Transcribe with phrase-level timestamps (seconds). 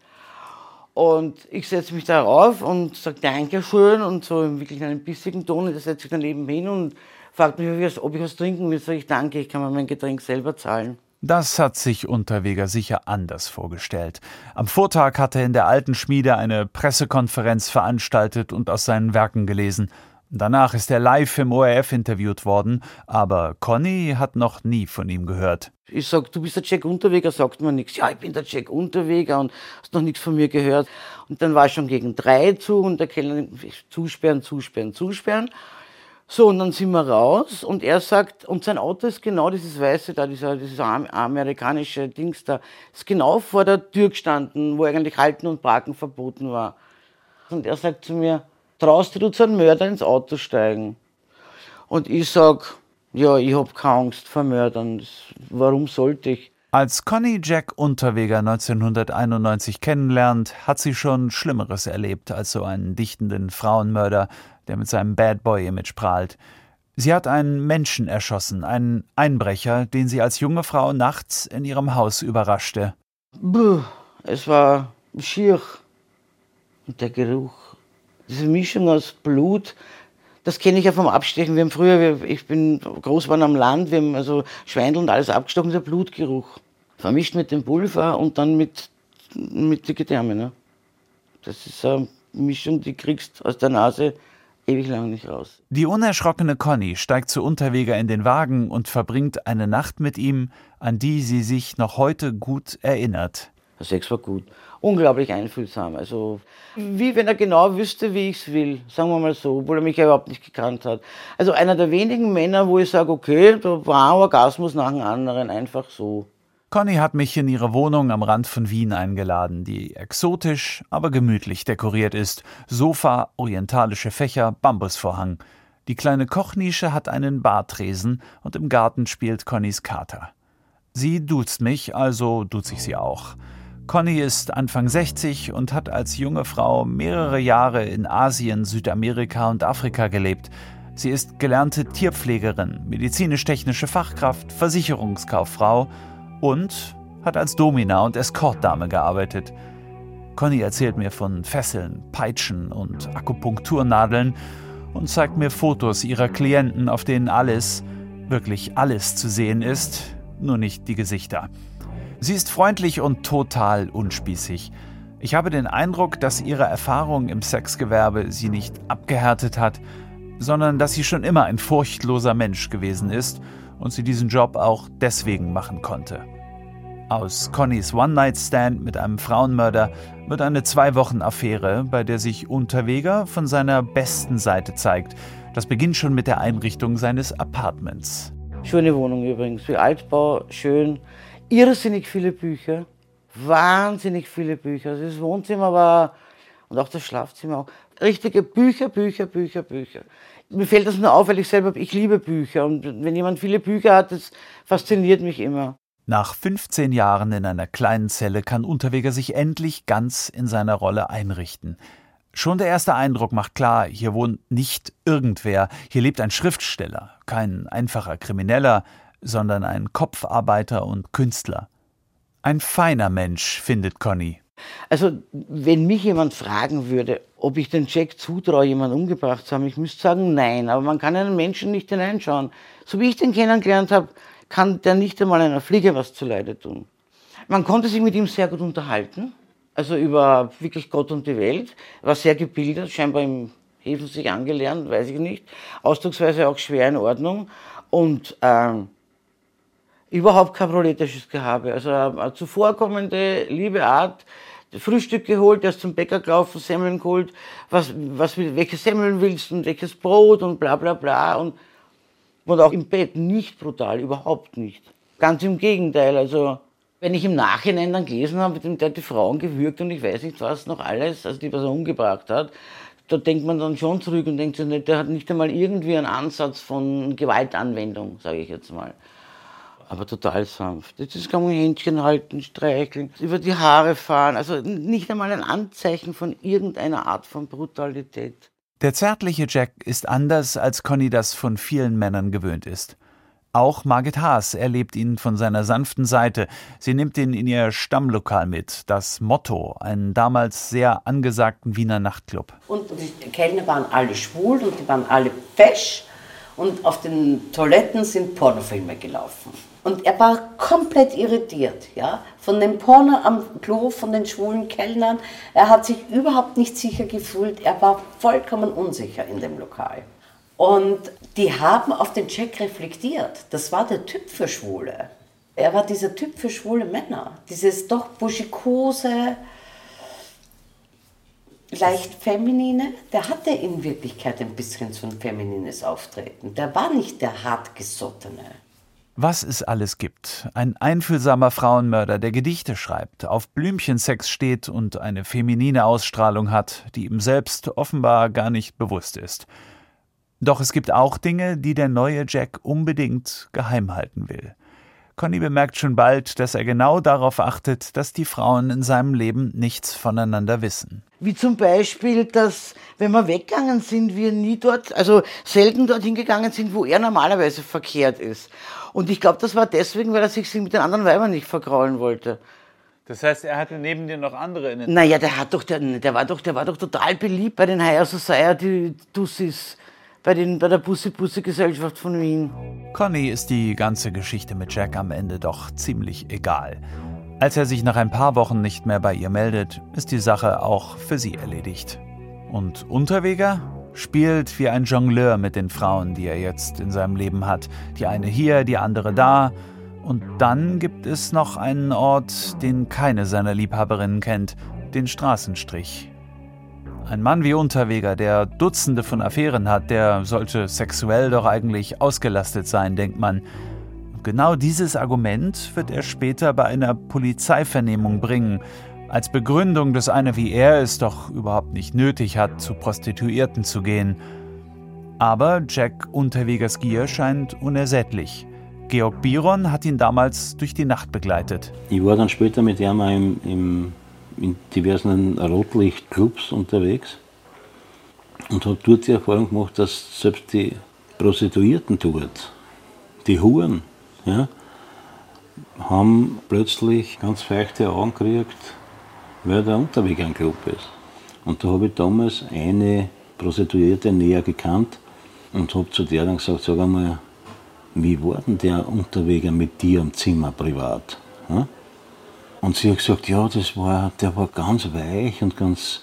[0.94, 5.46] Und ich setze mich da rauf und sage Dankeschön und so im wirklich einem bissigen
[5.46, 5.68] Ton.
[5.68, 6.96] Und er setzt sich daneben hin und
[7.34, 8.80] fragt mich, ob ich was trinken will.
[8.80, 10.98] Sag ich, danke, ich kann mir mein Getränk selber zahlen.
[11.22, 14.22] Das hat sich Unterweger sicher anders vorgestellt.
[14.56, 19.46] Am Vortag hat er in der alten Schmiede eine Pressekonferenz veranstaltet und aus seinen Werken
[19.46, 19.92] gelesen.
[20.32, 25.26] Danach ist er live im ORF interviewt worden, aber Conny hat noch nie von ihm
[25.26, 25.72] gehört.
[25.88, 27.96] Ich sag, du bist der Jack Unterweger, sagt man nichts.
[27.96, 30.88] Ja, ich bin der Jack Unterweger und hast noch nichts von mir gehört.
[31.30, 33.48] Und dann war ich schon gegen drei zu und der Kellner
[33.90, 35.50] zusperren, zusperren, zusperren.
[36.28, 39.80] So, und dann sind wir raus und er sagt, und sein Auto ist genau dieses
[39.80, 42.60] weiße da, dieser, dieses amerikanische Dings da,
[42.94, 46.76] ist genau vor der Tür gestanden, wo eigentlich Halten und Parken verboten war.
[47.50, 48.44] Und er sagt zu mir,
[48.80, 50.96] traust du zu einem Mörder ins Auto steigen?
[51.88, 52.76] Und ich sag,
[53.14, 55.02] ja, ich hab keine Angst vor Mördern.
[55.50, 56.52] Warum sollte ich?
[56.72, 63.50] Als Conny Jack Unterweger 1991 kennenlernt, hat sie schon Schlimmeres erlebt als so einen dichtenden
[63.50, 64.28] Frauenmörder,
[64.68, 66.38] der mit seinem Bad Boy-Image prahlt.
[66.96, 71.96] Sie hat einen Menschen erschossen, einen Einbrecher, den sie als junge Frau nachts in ihrem
[71.96, 72.94] Haus überraschte.
[73.42, 73.82] Buh,
[74.22, 75.60] es war schier.
[76.86, 77.54] Und der Geruch,
[78.30, 79.76] diese Mischung aus Blut,
[80.44, 81.56] das kenne ich ja vom Abstechen.
[81.56, 85.30] Wir haben früher, ich bin groß geworden am Land, wir haben also Schweindel und alles
[85.30, 86.48] abgestochen, der Blutgeruch.
[86.98, 88.90] Vermischt mit dem Pulver und dann mit,
[89.34, 90.38] mit den Gedärmen.
[90.38, 90.52] Ne?
[91.44, 94.14] Das ist eine Mischung, die kriegst aus der Nase
[94.68, 95.60] ewig lang nicht raus.
[95.70, 100.52] Die unerschrockene Conny steigt zu Unterweger in den Wagen und verbringt eine Nacht mit ihm,
[100.80, 103.52] an die sie sich noch heute gut erinnert.
[103.80, 104.44] Der Sex war gut.
[104.82, 105.96] Unglaublich einfühlsam.
[105.96, 106.40] Also,
[106.76, 108.82] wie wenn er genau wüsste, wie ich es will.
[108.88, 111.02] Sagen wir mal so, obwohl er mich ja überhaupt nicht gekannt hat.
[111.38, 115.02] Also, einer der wenigen Männer, wo ich sage, okay, da war ein Orgasmus nach dem
[115.02, 115.50] anderen.
[115.50, 116.28] Einfach so.
[116.70, 121.66] Conny hat mich in ihre Wohnung am Rand von Wien eingeladen, die exotisch, aber gemütlich
[121.66, 122.44] dekoriert ist.
[122.68, 125.40] Sofa, orientalische Fächer, Bambusvorhang.
[125.88, 130.30] Die kleine Kochnische hat einen Bartresen und im Garten spielt Connys Kater.
[130.94, 133.36] Sie duzt mich, also duze ich sie auch.
[133.90, 139.64] Conny ist Anfang 60 und hat als junge Frau mehrere Jahre in Asien, Südamerika und
[139.64, 140.52] Afrika gelebt.
[140.94, 145.88] Sie ist gelernte Tierpflegerin, medizinisch-technische Fachkraft, Versicherungskauffrau
[146.40, 149.54] und hat als Domina und Eskortdame gearbeitet.
[150.36, 154.36] Conny erzählt mir von Fesseln, Peitschen und Akupunkturnadeln
[154.94, 157.84] und zeigt mir Fotos ihrer Klienten, auf denen alles,
[158.28, 161.50] wirklich alles zu sehen ist, nur nicht die Gesichter.
[162.22, 164.74] Sie ist freundlich und total unspießig.
[165.22, 169.80] Ich habe den Eindruck, dass ihre Erfahrung im Sexgewerbe sie nicht abgehärtet hat,
[170.38, 173.42] sondern dass sie schon immer ein furchtloser Mensch gewesen ist
[173.80, 176.20] und sie diesen Job auch deswegen machen konnte.
[177.08, 179.90] Aus Connys One-Night-Stand mit einem Frauenmörder
[180.28, 185.16] wird eine Zwei-Wochen-Affäre, bei der sich Unterweger von seiner besten Seite zeigt.
[185.54, 188.34] Das beginnt schon mit der Einrichtung seines Apartments.
[188.64, 191.00] Schöne Wohnung übrigens, wie Altbau, schön
[191.50, 192.86] irrsinnig viele Bücher,
[193.36, 194.92] wahnsinnig viele Bücher.
[194.92, 196.16] Also das Wohnzimmer war
[196.70, 197.68] und auch das Schlafzimmer auch.
[198.02, 200.02] Richtige Bücher, Bücher, Bücher, Bücher.
[200.50, 203.60] Mir fällt das nur auf, weil ich selber, ich liebe Bücher und wenn jemand viele
[203.60, 204.32] Bücher hat, das
[204.66, 205.76] fasziniert mich immer.
[206.06, 211.12] Nach 15 Jahren in einer kleinen Zelle kann Unterweger sich endlich ganz in seiner Rolle
[211.12, 211.78] einrichten.
[212.34, 217.68] Schon der erste Eindruck macht klar, hier wohnt nicht irgendwer, hier lebt ein Schriftsteller, kein
[217.68, 218.84] einfacher Krimineller,
[219.22, 221.70] sondern ein Kopfarbeiter und Künstler.
[222.42, 224.42] Ein feiner Mensch, findet Conny.
[224.90, 229.66] Also, wenn mich jemand fragen würde, ob ich den Jack zutraue, jemanden umgebracht zu haben,
[229.66, 230.70] ich müsste sagen, nein.
[230.70, 232.52] Aber man kann einen Menschen nicht hineinschauen.
[232.86, 234.10] So wie ich den kennengelernt habe,
[234.50, 236.86] kann der nicht einmal einer Fliege was zuleide tun.
[237.48, 239.34] Man konnte sich mit ihm sehr gut unterhalten,
[239.74, 241.76] also über wirklich Gott und die Welt.
[242.02, 245.46] Er war sehr gebildet, scheinbar im Häfen sich angelernt, weiß ich nicht.
[245.84, 247.50] Ausdrucksweise auch schwer in Ordnung.
[247.90, 248.90] Und ähm,
[250.10, 251.74] überhaupt kein proletisches Gehabe.
[251.74, 254.26] Also eine zuvorkommende, liebe Art,
[254.78, 257.34] Frühstück geholt, erst zum Bäcker gelaufen, Semmeln geholt,
[257.70, 261.56] was, was, welche Semmeln willst und welches Brot und bla bla bla und,
[262.46, 264.84] und auch im Bett nicht brutal, überhaupt nicht.
[265.18, 266.60] Ganz im Gegenteil, also
[267.00, 270.24] wenn ich im Nachhinein dann gelesen habe, der hat die Frauen gewürgt und ich weiß
[270.24, 272.52] nicht was noch alles, also die er umgebracht hat,
[273.08, 276.06] da denkt man dann schon zurück und denkt sich, der hat nicht einmal irgendwie einen
[276.06, 278.94] Ansatz von Gewaltanwendung, sage ich jetzt mal
[279.90, 281.00] aber total sanft.
[281.00, 284.38] Jetzt kann man Händchen halten, streicheln, über die Haare fahren.
[284.38, 288.52] Also nicht einmal ein Anzeichen von irgendeiner Art von Brutalität.
[288.82, 292.98] Der zärtliche Jack ist anders, als Conny das von vielen Männern gewöhnt ist.
[293.52, 296.48] Auch Margit Haas erlebt ihn von seiner sanften Seite.
[296.78, 302.54] Sie nimmt ihn in ihr Stammlokal mit, das Motto, einen damals sehr angesagten Wiener Nachtclub.
[302.68, 306.04] Und die Kellner waren alle schwul und die waren alle fesch
[306.58, 309.52] und auf den Toiletten sind Pornofilme gelaufen.
[309.84, 315.20] Und er war komplett irritiert, ja, von dem Porno am Klo, von den schwulen Kellnern.
[315.54, 317.62] Er hat sich überhaupt nicht sicher gefühlt.
[317.62, 320.04] Er war vollkommen unsicher in dem Lokal.
[320.58, 321.00] Und
[321.38, 323.46] die haben auf den Check reflektiert.
[323.52, 325.10] Das war der Typ für Schwule.
[325.56, 327.32] Er war dieser Typ für schwule Männer.
[327.50, 329.36] Dieses doch buschikose,
[331.72, 332.94] leicht feminine.
[333.12, 336.56] Der hatte in Wirklichkeit ein bisschen so ein feminines Auftreten.
[336.56, 338.52] Der war nicht der hartgesottene.
[339.22, 340.48] Was es alles gibt.
[340.54, 347.04] Ein einfühlsamer Frauenmörder, der Gedichte schreibt, auf Blümchensex steht und eine feminine Ausstrahlung hat, die
[347.04, 349.46] ihm selbst offenbar gar nicht bewusst ist.
[350.40, 354.56] Doch es gibt auch Dinge, die der neue Jack unbedingt geheim halten will.
[355.20, 359.52] Conny bemerkt schon bald, dass er genau darauf achtet, dass die Frauen in seinem Leben
[359.54, 361.04] nichts voneinander wissen.
[361.20, 366.54] Wie zum Beispiel, dass, wenn wir weggegangen sind, wir nie dort, also selten dorthin gegangen
[366.54, 368.50] sind, wo er normalerweise verkehrt ist.
[368.94, 372.00] Und ich glaube, das war deswegen, weil er sich mit den anderen Weibern nicht vergraulen
[372.00, 372.40] wollte.
[373.06, 375.80] Das heißt, er hatte neben dir noch andere in den Naja, der hat doch, der,
[375.80, 379.76] der war doch, der war doch total beliebt bei den Higher Society Dussis,
[380.24, 382.50] bei, den, bei der Bussi-Bussi-Gesellschaft von Wien.
[382.94, 386.78] Conny ist die ganze Geschichte mit Jack am Ende doch ziemlich egal.
[387.40, 390.62] Als er sich nach ein paar Wochen nicht mehr bei ihr meldet, ist die Sache
[390.62, 392.00] auch für sie erledigt.
[392.52, 393.62] Und Unterweger
[393.94, 397.70] spielt wie ein Jongleur mit den Frauen, die er jetzt in seinem Leben hat.
[397.98, 399.54] Die eine hier, die andere da.
[400.04, 404.56] Und dann gibt es noch einen Ort, den keine seiner Liebhaberinnen kennt,
[404.94, 406.09] den Straßenstrich.
[407.06, 412.68] Ein Mann wie Unterweger, der Dutzende von Affären hat, der sollte sexuell doch eigentlich ausgelastet
[412.68, 413.42] sein, denkt man.
[414.14, 418.60] Und genau dieses Argument wird er später bei einer Polizeivernehmung bringen,
[419.08, 423.82] als Begründung, dass einer wie er es doch überhaupt nicht nötig hat, zu Prostituierten zu
[423.82, 424.16] gehen.
[425.18, 428.46] Aber Jack Unterwegers Gier scheint unersättlich.
[428.88, 431.72] Georg Biron hat ihn damals durch die Nacht begleitet.
[431.90, 433.94] Ich war dann später mit ihm im, im,
[434.42, 437.18] in diversen Rotlichtclubs unterwegs
[438.50, 440.74] und habe dort die Erfahrung gemacht, dass selbst die
[441.18, 442.52] Prostituierten dort,
[443.28, 443.82] die Huren,
[444.26, 444.48] ja,
[445.80, 448.74] haben plötzlich ganz feuchte Augen gekriegt,
[449.44, 450.90] weil der Unterweg ein Club ist.
[451.46, 455.00] Und da habe ich damals eine Prostituierte näher gekannt
[455.54, 457.20] und habe zu der dann gesagt, sag einmal,
[457.96, 461.18] wie war denn der Unterweger mit dir im Zimmer privat?
[461.50, 461.68] Ja?
[462.62, 466.02] Und sie hat gesagt, ja, das war, der war ganz weich und ganz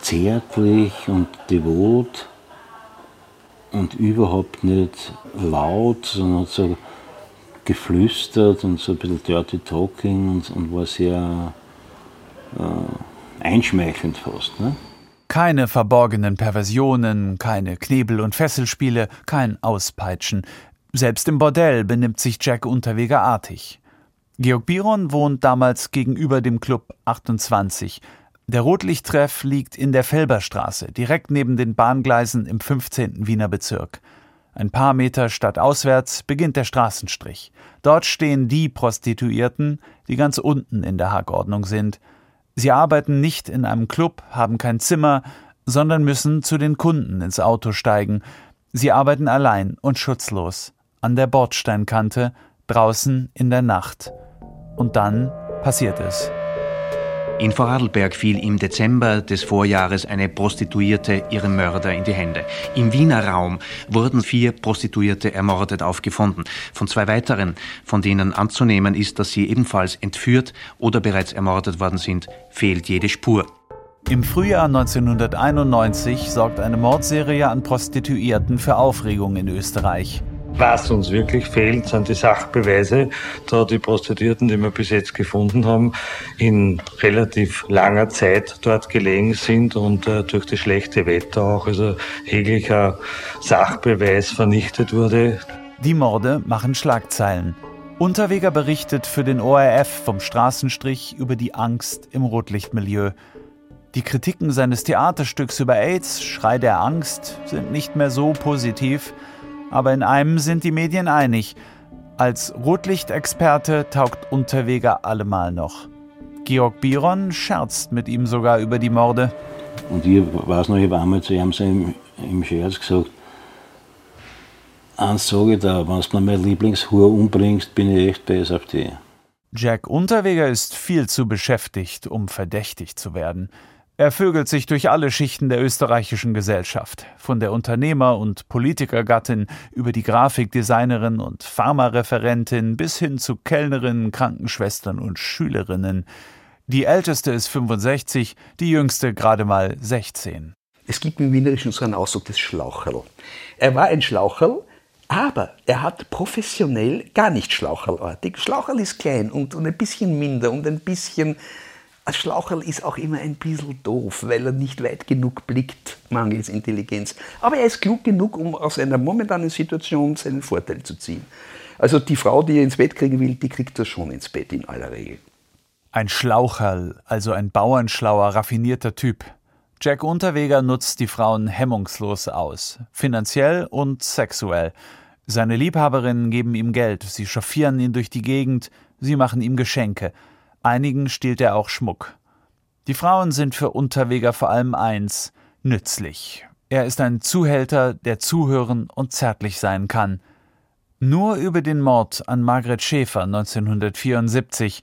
[0.00, 2.28] zärtlich und devot
[3.70, 6.76] und überhaupt nicht laut, sondern hat so
[7.64, 11.52] geflüstert und so ein bisschen dirty talking und, und war sehr
[12.58, 14.58] äh, einschmeichelnd fast.
[14.58, 14.74] Ne?
[15.28, 20.42] Keine verborgenen Perversionen, keine Knebel- und Fesselspiele, kein Auspeitschen.
[20.92, 23.80] Selbst im Bordell benimmt sich Jack Unterweger artig.
[24.42, 28.00] Georg Biron wohnt damals gegenüber dem Club 28.
[28.48, 33.28] Der Rotlichttreff liegt in der Felberstraße, direkt neben den Bahngleisen im 15.
[33.28, 34.00] Wiener Bezirk.
[34.52, 37.52] Ein paar Meter stadtauswärts beginnt der Straßenstrich.
[37.82, 42.00] Dort stehen die Prostituierten, die ganz unten in der Hackordnung sind.
[42.56, 45.22] Sie arbeiten nicht in einem Club, haben kein Zimmer,
[45.66, 48.22] sondern müssen zu den Kunden ins Auto steigen.
[48.72, 52.32] Sie arbeiten allein und schutzlos an der Bordsteinkante,
[52.66, 54.12] draußen in der Nacht.
[54.76, 55.30] Und dann
[55.62, 56.30] passiert es.
[57.38, 62.44] In Vorarlberg fiel im Dezember des Vorjahres eine Prostituierte ihrem Mörder in die Hände.
[62.76, 63.58] Im Wiener Raum
[63.88, 66.44] wurden vier Prostituierte ermordet aufgefunden.
[66.72, 71.98] Von zwei weiteren, von denen anzunehmen ist, dass sie ebenfalls entführt oder bereits ermordet worden
[71.98, 73.46] sind, fehlt jede Spur.
[74.08, 80.22] Im Frühjahr 1991 sorgt eine Mordserie an Prostituierten für Aufregung in Österreich.
[80.54, 83.10] Was uns wirklich fehlt, sind die Sachbeweise,
[83.50, 85.92] da die Prostituierten, die wir bis jetzt gefunden haben,
[86.38, 91.96] in relativ langer Zeit dort gelegen sind und äh, durch das schlechte Wetter auch also
[92.24, 92.98] jeglicher
[93.40, 95.40] Sachbeweis vernichtet wurde.
[95.82, 97.56] Die Morde machen Schlagzeilen.
[97.98, 103.10] Unterweger berichtet für den ORF vom Straßenstrich über die Angst im Rotlichtmilieu.
[103.94, 109.12] Die Kritiken seines Theaterstücks über AIDS, Schrei der Angst, sind nicht mehr so positiv.
[109.72, 111.56] Aber in einem sind die Medien einig.
[112.18, 115.88] Als Rotlichtexperte taugt Unterweger allemal noch.
[116.44, 119.32] Georg Biron scherzt mit ihm sogar über die Morde.
[119.88, 123.10] Und ich weiß noch, ich habe einmal zu ihm so im, im Scherz gesagt,
[124.98, 128.90] eins sage ich da, wenn du meine Lieblingshur umbringst, bin ich echt böse auf die.
[129.54, 133.48] Jack Unterweger ist viel zu beschäftigt, um verdächtig zu werden.
[134.02, 139.92] Er vögelt sich durch alle Schichten der österreichischen Gesellschaft, von der Unternehmer- und Politikergattin über
[139.92, 146.04] die Grafikdesignerin und Pharmareferentin bis hin zu Kellnerinnen, Krankenschwestern und Schülerinnen.
[146.66, 150.54] Die älteste ist 65, die jüngste gerade mal 16.
[150.88, 153.04] Es gibt im Wienerischen so einen Ausdruck des Schlaucherl.
[153.56, 154.64] Er war ein Schlaucherl,
[155.06, 158.38] aber er hat professionell gar nicht Schlaucherlartig.
[158.38, 161.36] Schlaucherl ist klein und, und ein bisschen minder und ein bisschen
[162.04, 166.48] ein Schlaucherl ist auch immer ein bisschen doof, weil er nicht weit genug blickt, mangels
[166.48, 167.14] Intelligenz.
[167.40, 171.24] Aber er ist klug genug, um aus einer momentanen Situation seinen Vorteil zu ziehen.
[171.78, 174.52] Also die Frau, die er ins Bett kriegen will, die kriegt er schon ins Bett
[174.52, 175.18] in aller Regel.
[175.92, 179.24] Ein Schlaucherl, also ein bauernschlauer, raffinierter Typ.
[179.80, 184.72] Jack Unterweger nutzt die Frauen hemmungslos aus, finanziell und sexuell.
[185.26, 190.12] Seine Liebhaberinnen geben ihm Geld, sie chauffieren ihn durch die Gegend, sie machen ihm Geschenke.
[190.62, 192.16] Einigen stiehlt er auch Schmuck.
[192.86, 196.46] Die Frauen sind für Unterweger vor allem eins nützlich.
[196.68, 200.20] Er ist ein Zuhälter, der zuhören und zärtlich sein kann.
[201.00, 204.82] Nur über den Mord an Margret Schäfer 1974,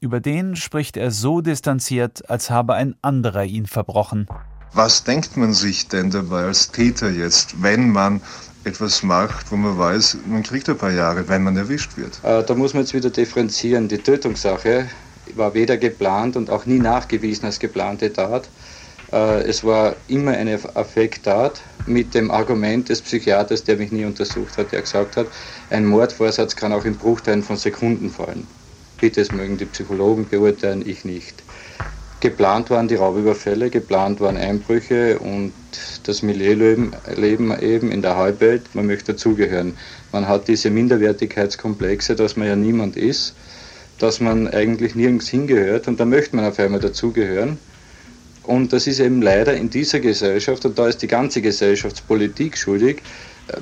[0.00, 4.28] über den spricht er so distanziert, als habe ein anderer ihn verbrochen.
[4.72, 8.20] Was denkt man sich denn dabei als Täter jetzt, wenn man
[8.62, 12.20] etwas macht, wo man weiß, man kriegt ein paar Jahre, wenn man erwischt wird?
[12.22, 13.88] Äh, da muss man jetzt wieder differenzieren.
[13.88, 14.88] Die Tötungssache
[15.34, 18.48] war weder geplant und auch nie nachgewiesen als geplante Tat.
[19.12, 24.58] Äh, es war immer eine Affekttat mit dem Argument des Psychiaters, der mich nie untersucht
[24.58, 25.26] hat, der gesagt hat,
[25.70, 28.46] ein Mordvorsatz kann auch in Bruchteilen von Sekunden fallen.
[29.00, 31.42] Bitte, es mögen die Psychologen beurteilen, ich nicht.
[32.20, 35.52] Geplant waren die Raubüberfälle, geplant waren Einbrüche und
[36.04, 36.94] das Milieuleben
[37.60, 38.74] eben in der Halbwelt.
[38.74, 39.76] Man möchte dazugehören.
[40.12, 43.34] Man hat diese Minderwertigkeitskomplexe, dass man ja niemand ist
[43.98, 47.58] dass man eigentlich nirgends hingehört und da möchte man auf einmal dazugehören.
[48.42, 53.02] Und das ist eben leider in dieser Gesellschaft, und da ist die ganze Gesellschaftspolitik schuldig,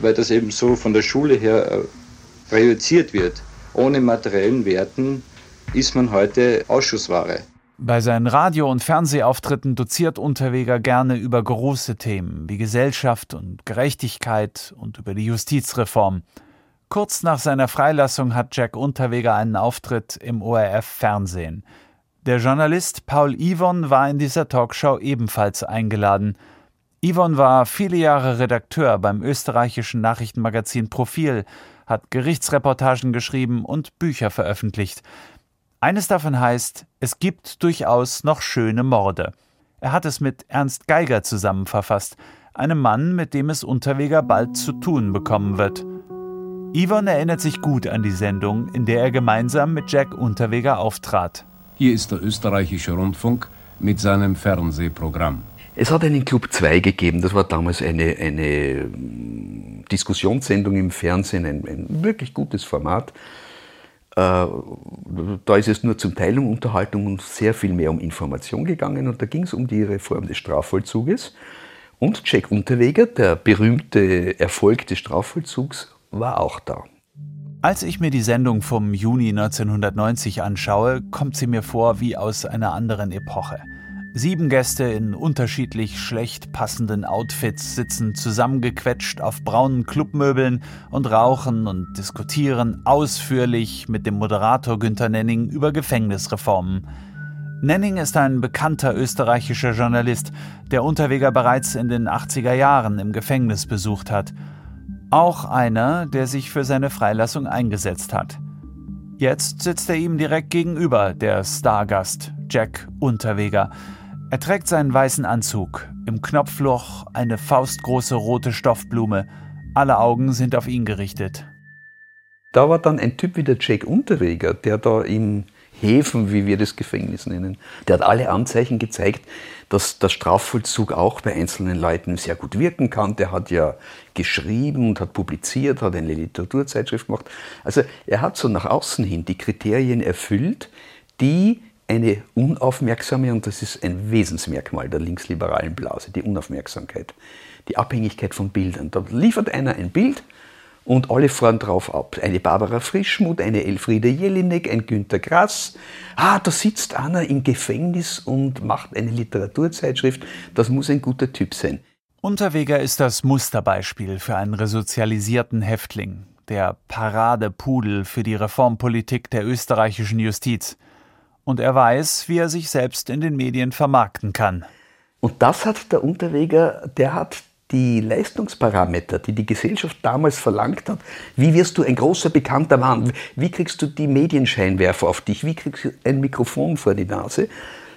[0.00, 1.70] weil das eben so von der Schule her
[2.50, 3.42] äh, reduziert wird.
[3.72, 5.22] Ohne materiellen Werten
[5.72, 7.40] ist man heute Ausschussware.
[7.76, 14.72] Bei seinen Radio- und Fernsehauftritten doziert Unterweger gerne über große Themen wie Gesellschaft und Gerechtigkeit
[14.76, 16.22] und über die Justizreform.
[16.88, 21.64] Kurz nach seiner Freilassung hat Jack Unterweger einen Auftritt im ORF Fernsehen.
[22.22, 26.38] Der Journalist Paul Yvonne war in dieser Talkshow ebenfalls eingeladen.
[27.04, 31.44] Yvonne war viele Jahre Redakteur beim österreichischen Nachrichtenmagazin Profil,
[31.86, 35.02] hat Gerichtsreportagen geschrieben und Bücher veröffentlicht.
[35.80, 39.32] Eines davon heißt, es gibt durchaus noch schöne Morde.
[39.80, 42.16] Er hat es mit Ernst Geiger zusammen verfasst,
[42.54, 45.84] einem Mann, mit dem es Unterweger bald zu tun bekommen wird.
[46.76, 51.44] Yvonne erinnert sich gut an die Sendung, in der er gemeinsam mit Jack Unterweger auftrat.
[51.76, 55.44] Hier ist der österreichische Rundfunk mit seinem Fernsehprogramm.
[55.76, 61.46] Es hat einen Club 2 gegeben, das war damals eine, eine mm, Diskussionssendung im Fernsehen,
[61.46, 63.12] ein, ein wirklich gutes Format.
[64.16, 64.46] Äh,
[65.44, 69.06] da ist es nur zum Teil um Unterhaltung und sehr viel mehr um Information gegangen
[69.06, 71.34] und da ging es um die Reform des Strafvollzuges.
[72.00, 76.84] Und Jack Unterweger, der berühmte Erfolg des Strafvollzugs, war auch da.
[77.62, 82.44] Als ich mir die Sendung vom Juni 1990 anschaue, kommt sie mir vor wie aus
[82.44, 83.60] einer anderen Epoche.
[84.12, 91.94] Sieben Gäste in unterschiedlich schlecht passenden Outfits sitzen zusammengequetscht auf braunen Clubmöbeln und rauchen und
[91.98, 96.86] diskutieren ausführlich mit dem Moderator Günter Nenning über Gefängnisreformen.
[97.62, 100.32] Nenning ist ein bekannter österreichischer Journalist,
[100.70, 104.34] der Unterweger bereits in den 80er Jahren im Gefängnis besucht hat
[105.14, 108.40] auch einer, der sich für seine Freilassung eingesetzt hat.
[109.16, 113.70] Jetzt sitzt er ihm direkt gegenüber, der Stargast, Jack Unterweger.
[114.32, 119.28] Er trägt seinen weißen Anzug, im Knopfloch eine faustgroße rote Stoffblume.
[119.72, 121.46] Alle Augen sind auf ihn gerichtet.
[122.52, 125.44] Da war dann ein Typ wie der Jack Unterweger, der da in
[125.80, 129.22] Häfen, wie wir das Gefängnis nennen, der hat alle Anzeichen gezeigt,
[129.68, 133.16] dass der Strafvollzug auch bei einzelnen Leuten sehr gut wirken kann.
[133.16, 133.74] Der hat ja
[134.14, 137.28] geschrieben und hat publiziert, hat eine Literaturzeitschrift gemacht.
[137.64, 140.68] Also er hat so nach außen hin die Kriterien erfüllt,
[141.20, 147.14] die eine unaufmerksame, und das ist ein Wesensmerkmal der linksliberalen Blase, die Unaufmerksamkeit,
[147.68, 148.90] die Abhängigkeit von Bildern.
[148.90, 150.22] Da liefert einer ein Bild
[150.84, 152.18] und alle fahren drauf ab.
[152.22, 155.76] Eine Barbara Frischmuth, eine Elfriede Jelinek, ein Günter Grass.
[156.16, 160.22] Ah, da sitzt einer im Gefängnis und macht eine Literaturzeitschrift.
[160.54, 161.80] Das muss ein guter Typ sein.
[162.20, 170.18] Unterweger ist das Musterbeispiel für einen resozialisierten Häftling, der Paradepudel für die Reformpolitik der österreichischen
[170.18, 170.76] Justiz.
[171.44, 174.64] Und er weiß, wie er sich selbst in den Medien vermarkten kann.
[175.20, 180.98] Und das hat der Unterweger, der hat die Leistungsparameter, die die Gesellschaft damals verlangt hat,
[181.36, 185.54] wie wirst du ein großer bekannter Mann, wie kriegst du die Medienscheinwerfer auf dich, wie
[185.54, 187.48] kriegst du ein Mikrofon vor die Nase,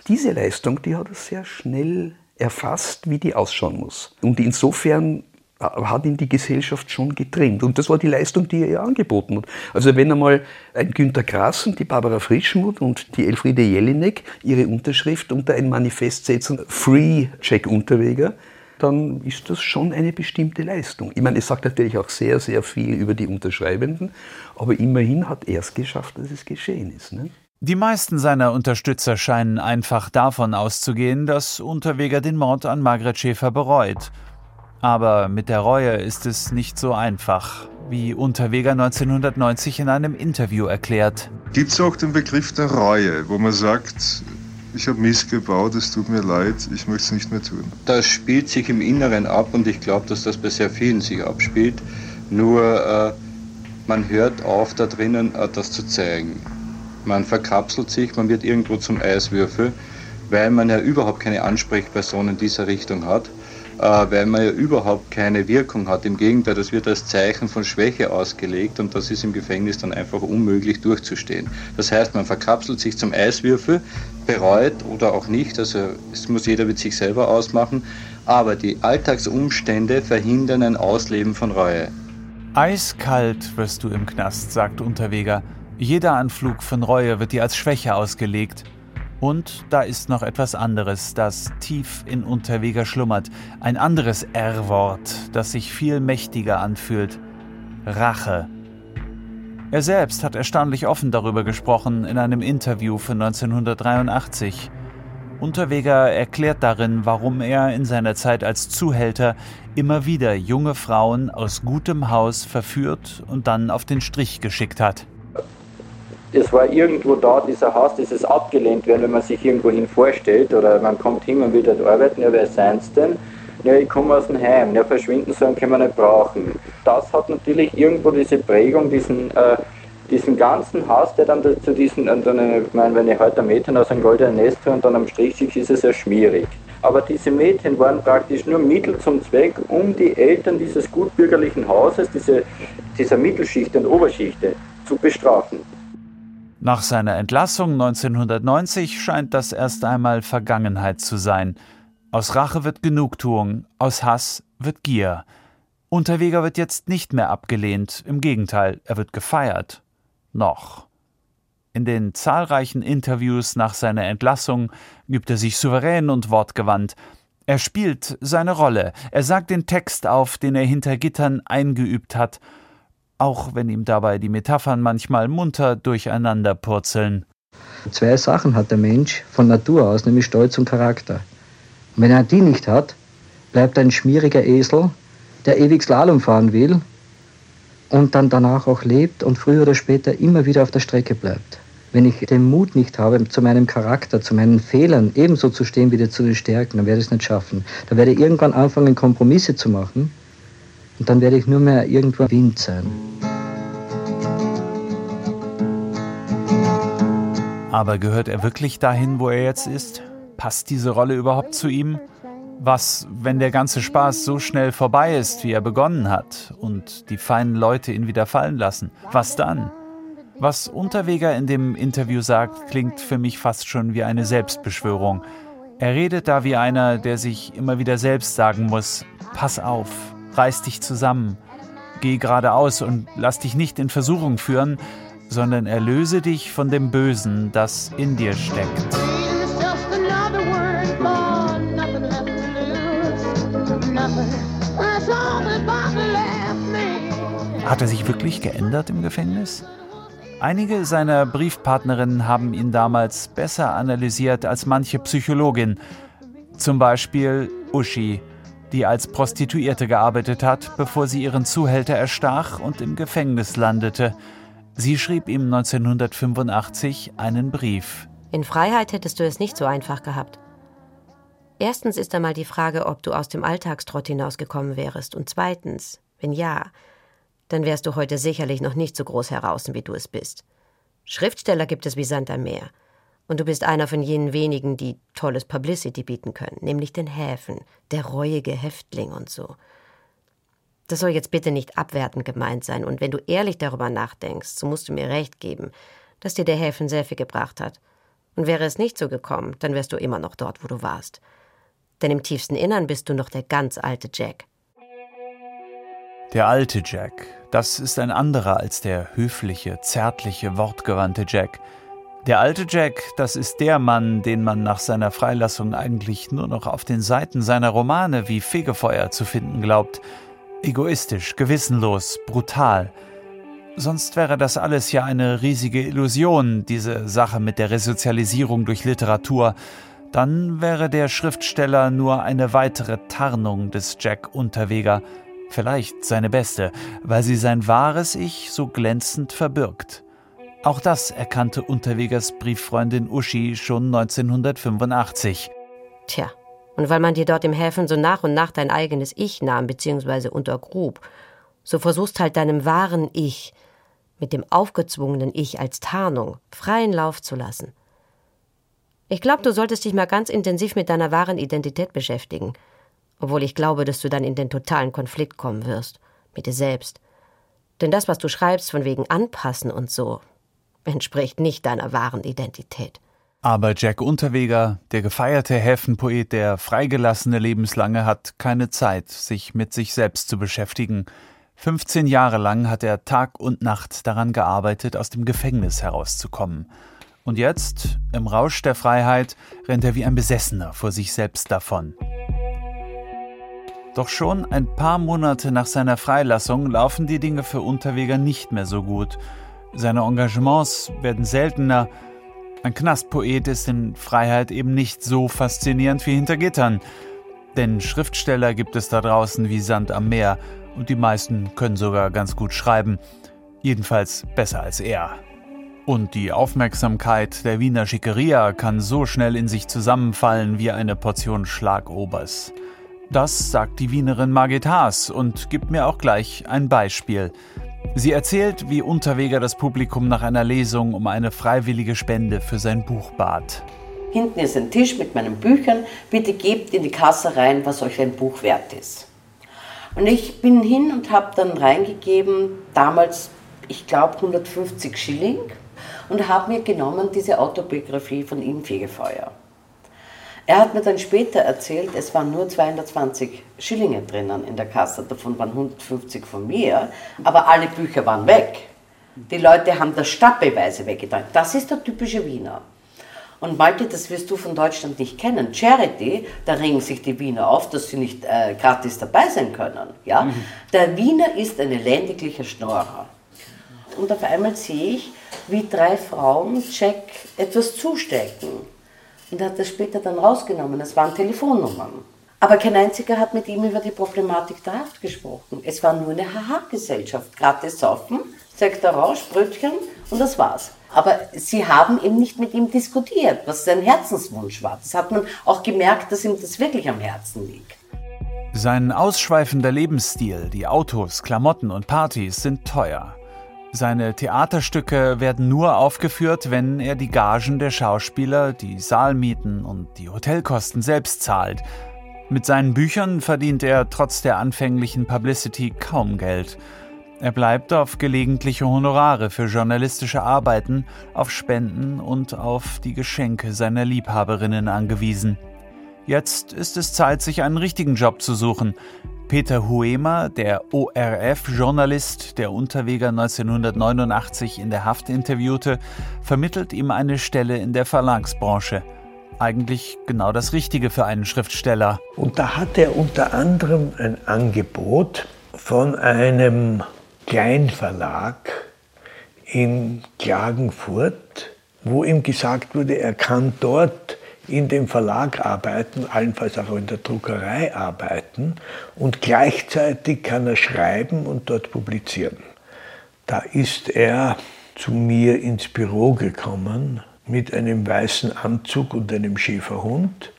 [0.08, 4.16] diese Leistung, die hat er sehr schnell erfasst, wie die ausschauen muss.
[4.22, 5.24] Und insofern
[5.60, 7.64] hat ihn die Gesellschaft schon getrimmt.
[7.64, 9.46] Und das war die Leistung, die er ihr angeboten hat.
[9.74, 14.68] Also wenn einmal ein Günter Grass und die Barbara Frischmuth und die Elfriede Jelinek ihre
[14.68, 18.36] Unterschrift unter ein Manifest setzen, Free Jack Unterweger,
[18.80, 21.12] dann ist das schon eine bestimmte Leistung.
[21.16, 24.12] Ich meine, es sagt natürlich auch sehr, sehr viel über die Unterschreibenden,
[24.56, 27.14] aber immerhin hat er es geschafft, dass es geschehen ist.
[27.14, 27.30] Ne?
[27.60, 33.52] Die meisten seiner Unterstützer scheinen einfach davon auszugehen, dass Unterweger den Mord an Margret Schäfer
[33.52, 34.12] bereut.
[34.80, 37.68] Aber mit der Reue ist es nicht so einfach.
[37.90, 41.30] wie Unterweger 1990 in einem Interview erklärt.
[41.54, 44.24] Gibt es auch den Begriff der Reue, wo man sagt,
[44.74, 47.64] ich habe Mist gebaut, es tut mir leid, ich möchte es nicht mehr tun?
[47.86, 51.24] Das spielt sich im Inneren ab und ich glaube, dass das bei sehr vielen sich
[51.24, 51.82] abspielt.
[52.30, 53.14] Nur äh,
[53.88, 56.42] man hört auf, da drinnen äh, das zu zeigen.
[57.06, 59.72] Man verkapselt sich, man wird irgendwo zum Eiswürfel,
[60.30, 63.30] weil man ja überhaupt keine Ansprechperson in dieser Richtung hat,
[63.78, 66.06] weil man ja überhaupt keine Wirkung hat.
[66.06, 69.94] Im Gegenteil, das wird als Zeichen von Schwäche ausgelegt und das ist im Gefängnis dann
[69.94, 71.50] einfach unmöglich durchzustehen.
[71.76, 73.82] Das heißt, man verkapselt sich zum Eiswürfel,
[74.26, 77.84] bereut oder auch nicht, also es muss jeder mit sich selber ausmachen,
[78.26, 81.90] aber die Alltagsumstände verhindern ein Ausleben von Reue.
[82.54, 85.44] Eiskalt wirst du im Knast, sagt Unterweger.
[85.78, 88.64] Jeder Anflug von Reue wird dir als Schwäche ausgelegt.
[89.20, 93.30] Und da ist noch etwas anderes, das tief in Unterweger schlummert.
[93.60, 97.20] Ein anderes R-Wort, das sich viel mächtiger anfühlt.
[97.86, 98.48] Rache.
[99.72, 104.72] Er selbst hat erstaunlich offen darüber gesprochen in einem Interview von 1983.
[105.40, 109.36] Unterweger erklärt darin, warum er in seiner Zeit als Zuhälter
[109.76, 115.08] immer wieder junge Frauen aus gutem Haus verführt und dann auf den Strich geschickt hat
[116.34, 120.54] es war irgendwo da, dieser Haus, dieses abgelehnt werden, wenn man sich irgendwo hin vorstellt
[120.54, 123.18] oder man kommt hin und will dort arbeiten, ja, wer sein's denn?
[123.64, 126.60] Ja, ich komme aus dem Heim, ja, verschwinden sollen können wir nicht brauchen.
[126.86, 129.58] Das hat natürlich irgendwo diese Prägung, diesen, äh,
[130.12, 133.48] diesen ganzen Haus, der dann zu diesen, und dann, ich meine, wenn ich heute ein
[133.48, 136.48] Mädchen aus einem goldenen Nest höre und dann am Strich sehe, ist es ja schwierig.
[136.82, 142.10] Aber diese Mädchen waren praktisch nur Mittel zum Zweck, um die Eltern dieses gutbürgerlichen Hauses,
[142.14, 142.44] diese,
[142.98, 144.54] dieser Mittelschicht und Oberschichte,
[144.86, 145.60] zu bestrafen.
[146.60, 151.56] Nach seiner Entlassung 1990 scheint das erst einmal Vergangenheit zu sein.
[152.12, 155.24] Aus Rache wird Genugtuung, aus Hass wird Gier.
[155.90, 159.84] Unterweger wird jetzt nicht mehr abgelehnt, im Gegenteil, er wird gefeiert.
[160.34, 160.88] Noch.
[161.74, 164.72] In den zahlreichen Interviews nach seiner Entlassung
[165.08, 166.96] gibt er sich souverän und wortgewandt.
[167.46, 172.40] Er spielt seine Rolle, er sagt den Text auf, den er hinter Gittern eingeübt hat,
[173.18, 177.26] auch wenn ihm dabei die Metaphern manchmal munter durcheinander purzeln.
[177.92, 181.22] Zwei Sachen hat der Mensch von Natur aus, nämlich Stolz und Charakter.
[181.96, 182.96] Und wenn er die nicht hat,
[183.52, 184.90] bleibt ein schmieriger Esel,
[185.46, 186.82] der ewig Slalom fahren will
[187.90, 191.60] und dann danach auch lebt und früher oder später immer wieder auf der Strecke bleibt.
[191.94, 195.92] Wenn ich den Mut nicht habe, zu meinem Charakter, zu meinen Fehlern ebenso zu stehen
[195.92, 197.64] wie zu den Stärken, dann werde ich es nicht schaffen.
[197.88, 200.12] Dann werde ich irgendwann anfangen, Kompromisse zu machen
[201.00, 202.86] und dann werde ich nur mehr irgendwo Wind sein.
[207.78, 210.02] Aber gehört er wirklich dahin, wo er jetzt ist?
[210.36, 212.00] Passt diese Rolle überhaupt zu ihm?
[212.58, 217.18] Was, wenn der ganze Spaß so schnell vorbei ist, wie er begonnen hat, und die
[217.18, 218.90] feinen Leute ihn wieder fallen lassen?
[219.12, 219.70] Was dann?
[220.40, 225.22] Was Unterweger in dem Interview sagt, klingt für mich fast schon wie eine Selbstbeschwörung.
[225.78, 229.92] Er redet da wie einer, der sich immer wieder selbst sagen muss, pass auf,
[230.34, 231.38] reiß dich zusammen,
[232.02, 234.80] geh geradeaus und lass dich nicht in Versuchung führen,
[235.30, 238.98] sondern erlöse dich von dem Bösen, das in dir steckt.
[247.66, 249.66] Hat er sich wirklich geändert im Gefängnis?
[250.40, 255.80] Einige seiner Briefpartnerinnen haben ihn damals besser analysiert als manche Psychologin.
[256.56, 258.22] Zum Beispiel Uschi,
[258.72, 264.16] die als Prostituierte gearbeitet hat, bevor sie ihren Zuhälter erstach und im Gefängnis landete.
[264.80, 268.08] Sie schrieb ihm 1985 einen Brief.
[268.32, 270.38] In Freiheit hättest du es nicht so einfach gehabt.
[271.58, 275.16] Erstens ist einmal die Frage, ob du aus dem Alltagstrott hinausgekommen wärst.
[275.16, 276.68] Und zweitens, wenn ja,
[277.48, 280.44] dann wärst du heute sicherlich noch nicht so groß heraus, wie du es bist.
[281.06, 282.70] Schriftsteller gibt es wie Sand am Meer.
[283.28, 287.62] Und du bist einer von jenen wenigen, die tolles Publicity bieten können, nämlich den Häfen,
[287.90, 289.56] der reuige Häftling und so.
[290.88, 294.68] Das soll jetzt bitte nicht abwertend gemeint sein, und wenn du ehrlich darüber nachdenkst, so
[294.68, 295.72] musst du mir recht geben,
[296.22, 297.80] dass dir der Häfen sehr viel gebracht hat.
[298.36, 301.22] Und wäre es nicht so gekommen, dann wärst du immer noch dort, wo du warst.
[302.02, 304.46] Denn im tiefsten Innern bist du noch der ganz alte Jack.
[306.34, 311.60] Der alte Jack, das ist ein anderer als der höfliche, zärtliche, wortgewandte Jack.
[312.28, 316.68] Der alte Jack, das ist der Mann, den man nach seiner Freilassung eigentlich nur noch
[316.68, 320.02] auf den Seiten seiner Romane wie Fegefeuer zu finden glaubt.
[320.68, 322.92] Egoistisch, gewissenlos, brutal.
[323.78, 329.56] Sonst wäre das alles ja eine riesige Illusion, diese Sache mit der Resozialisierung durch Literatur.
[330.12, 335.02] Dann wäre der Schriftsteller nur eine weitere Tarnung des Jack Unterweger,
[335.50, 336.72] Vielleicht seine beste,
[337.04, 340.04] weil sie sein wahres Ich so glänzend verbirgt.
[340.64, 345.50] Auch das erkannte Unterwegers Brieffreundin Uschi schon 1985.
[346.08, 346.30] Tja,
[346.78, 349.68] und weil man dir dort im Häfen so nach und nach dein eigenes Ich nahm
[349.68, 350.30] bzw.
[350.30, 351.02] untergrub,
[351.64, 353.54] so versuchst halt deinem wahren Ich,
[354.20, 357.74] mit dem aufgezwungenen Ich als Tarnung, freien Lauf zu lassen.
[359.10, 362.54] Ich glaube, du solltest dich mal ganz intensiv mit deiner wahren Identität beschäftigen,
[363.20, 366.00] obwohl ich glaube, dass du dann in den totalen Konflikt kommen wirst,
[366.36, 367.00] mit dir selbst.
[367.82, 370.22] Denn das, was du schreibst von wegen Anpassen und so,
[370.84, 373.00] entspricht nicht deiner wahren Identität.
[373.48, 379.94] Aber Jack Unterweger, der gefeierte Häfenpoet, der freigelassene Lebenslange, hat keine Zeit, sich mit sich
[379.94, 381.06] selbst zu beschäftigen.
[381.56, 386.70] 15 Jahre lang hat er Tag und Nacht daran gearbeitet, aus dem Gefängnis herauszukommen.
[387.24, 391.94] Und jetzt, im Rausch der Freiheit, rennt er wie ein Besessener vor sich selbst davon.
[393.96, 398.66] Doch schon ein paar Monate nach seiner Freilassung laufen die Dinge für Unterweger nicht mehr
[398.66, 399.18] so gut.
[399.74, 401.88] Seine Engagements werden seltener.
[402.64, 406.82] Ein Knastpoet ist in Freiheit eben nicht so faszinierend wie hinter Gittern.
[407.56, 410.38] Denn Schriftsteller gibt es da draußen wie Sand am Meer
[410.76, 413.00] und die meisten können sogar ganz gut schreiben.
[413.62, 415.16] Jedenfalls besser als er.
[415.86, 421.46] Und die Aufmerksamkeit der Wiener Schickeria kann so schnell in sich zusammenfallen wie eine Portion
[421.46, 422.54] Schlagobers.
[423.10, 427.32] Das sagt die Wienerin Margit Haas und gibt mir auch gleich ein Beispiel.
[427.96, 432.86] Sie erzählt, wie Unterweger das Publikum nach einer Lesung um eine freiwillige Spende für sein
[432.86, 433.64] Buch bat.
[434.12, 435.86] Hinten ist ein Tisch mit meinen Büchern.
[436.10, 439.08] Bitte gebt in die Kasse rein, was euch ein Buch wert ist.
[439.96, 443.30] Und ich bin hin und habe dann reingegeben, damals,
[443.68, 445.40] ich glaube, 150 Schilling
[446.10, 449.32] und habe mir genommen diese Autobiografie von ihm Fegefeuer.
[450.50, 455.04] Er hat mir dann später erzählt, es waren nur 220 Schillinge drinnen in der Kasse,
[455.04, 456.88] davon waren 150 von mir,
[457.26, 458.60] aber alle Bücher waren weg.
[459.14, 461.26] Die Leute haben das stapelweise weggetan.
[461.34, 462.62] Das ist der typische Wiener.
[463.42, 465.54] Und Malte, das wirst du von Deutschland nicht kennen.
[465.54, 469.90] Charity, da regen sich die Wiener auf, dass sie nicht äh, gratis dabei sein können.
[470.06, 470.24] Ja?
[470.24, 470.46] Mhm.
[470.72, 473.08] Der Wiener ist ein elendiglicher Schnorrer.
[473.98, 475.12] Und auf einmal sehe ich,
[475.48, 477.04] wie drei Frauen Jack
[477.36, 478.77] etwas zustecken.
[479.32, 480.80] Und er hat das später dann rausgenommen.
[480.80, 481.92] Das waren Telefonnummern.
[482.40, 485.62] Aber kein einziger hat mit ihm über die Problematik der Haft gesprochen.
[485.64, 487.36] Es war nur eine Haha-Gesellschaft.
[487.36, 488.20] Gratis saufen,
[488.56, 489.74] Sektor Rausch, Brötchen
[490.12, 490.72] und das war's.
[490.94, 494.80] Aber sie haben eben nicht mit ihm diskutiert, was sein Herzenswunsch war.
[494.82, 497.76] Das hat man auch gemerkt, dass ihm das wirklich am Herzen liegt.
[498.54, 503.17] Sein ausschweifender Lebensstil, die Autos, Klamotten und Partys sind teuer.
[503.78, 510.10] Seine Theaterstücke werden nur aufgeführt, wenn er die Gagen der Schauspieler, die Saalmieten und die
[510.10, 511.62] Hotelkosten selbst zahlt.
[512.28, 516.58] Mit seinen Büchern verdient er trotz der anfänglichen Publicity kaum Geld.
[517.20, 523.86] Er bleibt auf gelegentliche Honorare für journalistische Arbeiten, auf Spenden und auf die Geschenke seiner
[523.86, 525.38] Liebhaberinnen angewiesen.
[526.08, 528.74] Jetzt ist es Zeit, sich einen richtigen Job zu suchen.
[529.28, 535.80] Peter Huemer, der ORF-Journalist, der Unterweger 1989 in der Haft interviewte,
[536.22, 538.84] vermittelt ihm eine Stelle in der Verlagsbranche.
[539.38, 542.00] Eigentlich genau das Richtige für einen Schriftsteller.
[542.16, 546.84] Und da hat er unter anderem ein Angebot von einem
[547.26, 548.50] Kleinverlag
[549.44, 551.50] in Klagenfurt,
[551.84, 556.98] wo ihm gesagt wurde, er kann dort in dem Verlag arbeiten, allenfalls auch in der
[556.98, 558.56] Druckerei arbeiten
[558.96, 562.38] und gleichzeitig kann er schreiben und dort publizieren.
[563.26, 564.38] Da ist er
[564.76, 570.32] zu mir ins Büro gekommen mit einem weißen Anzug und einem Schäferhund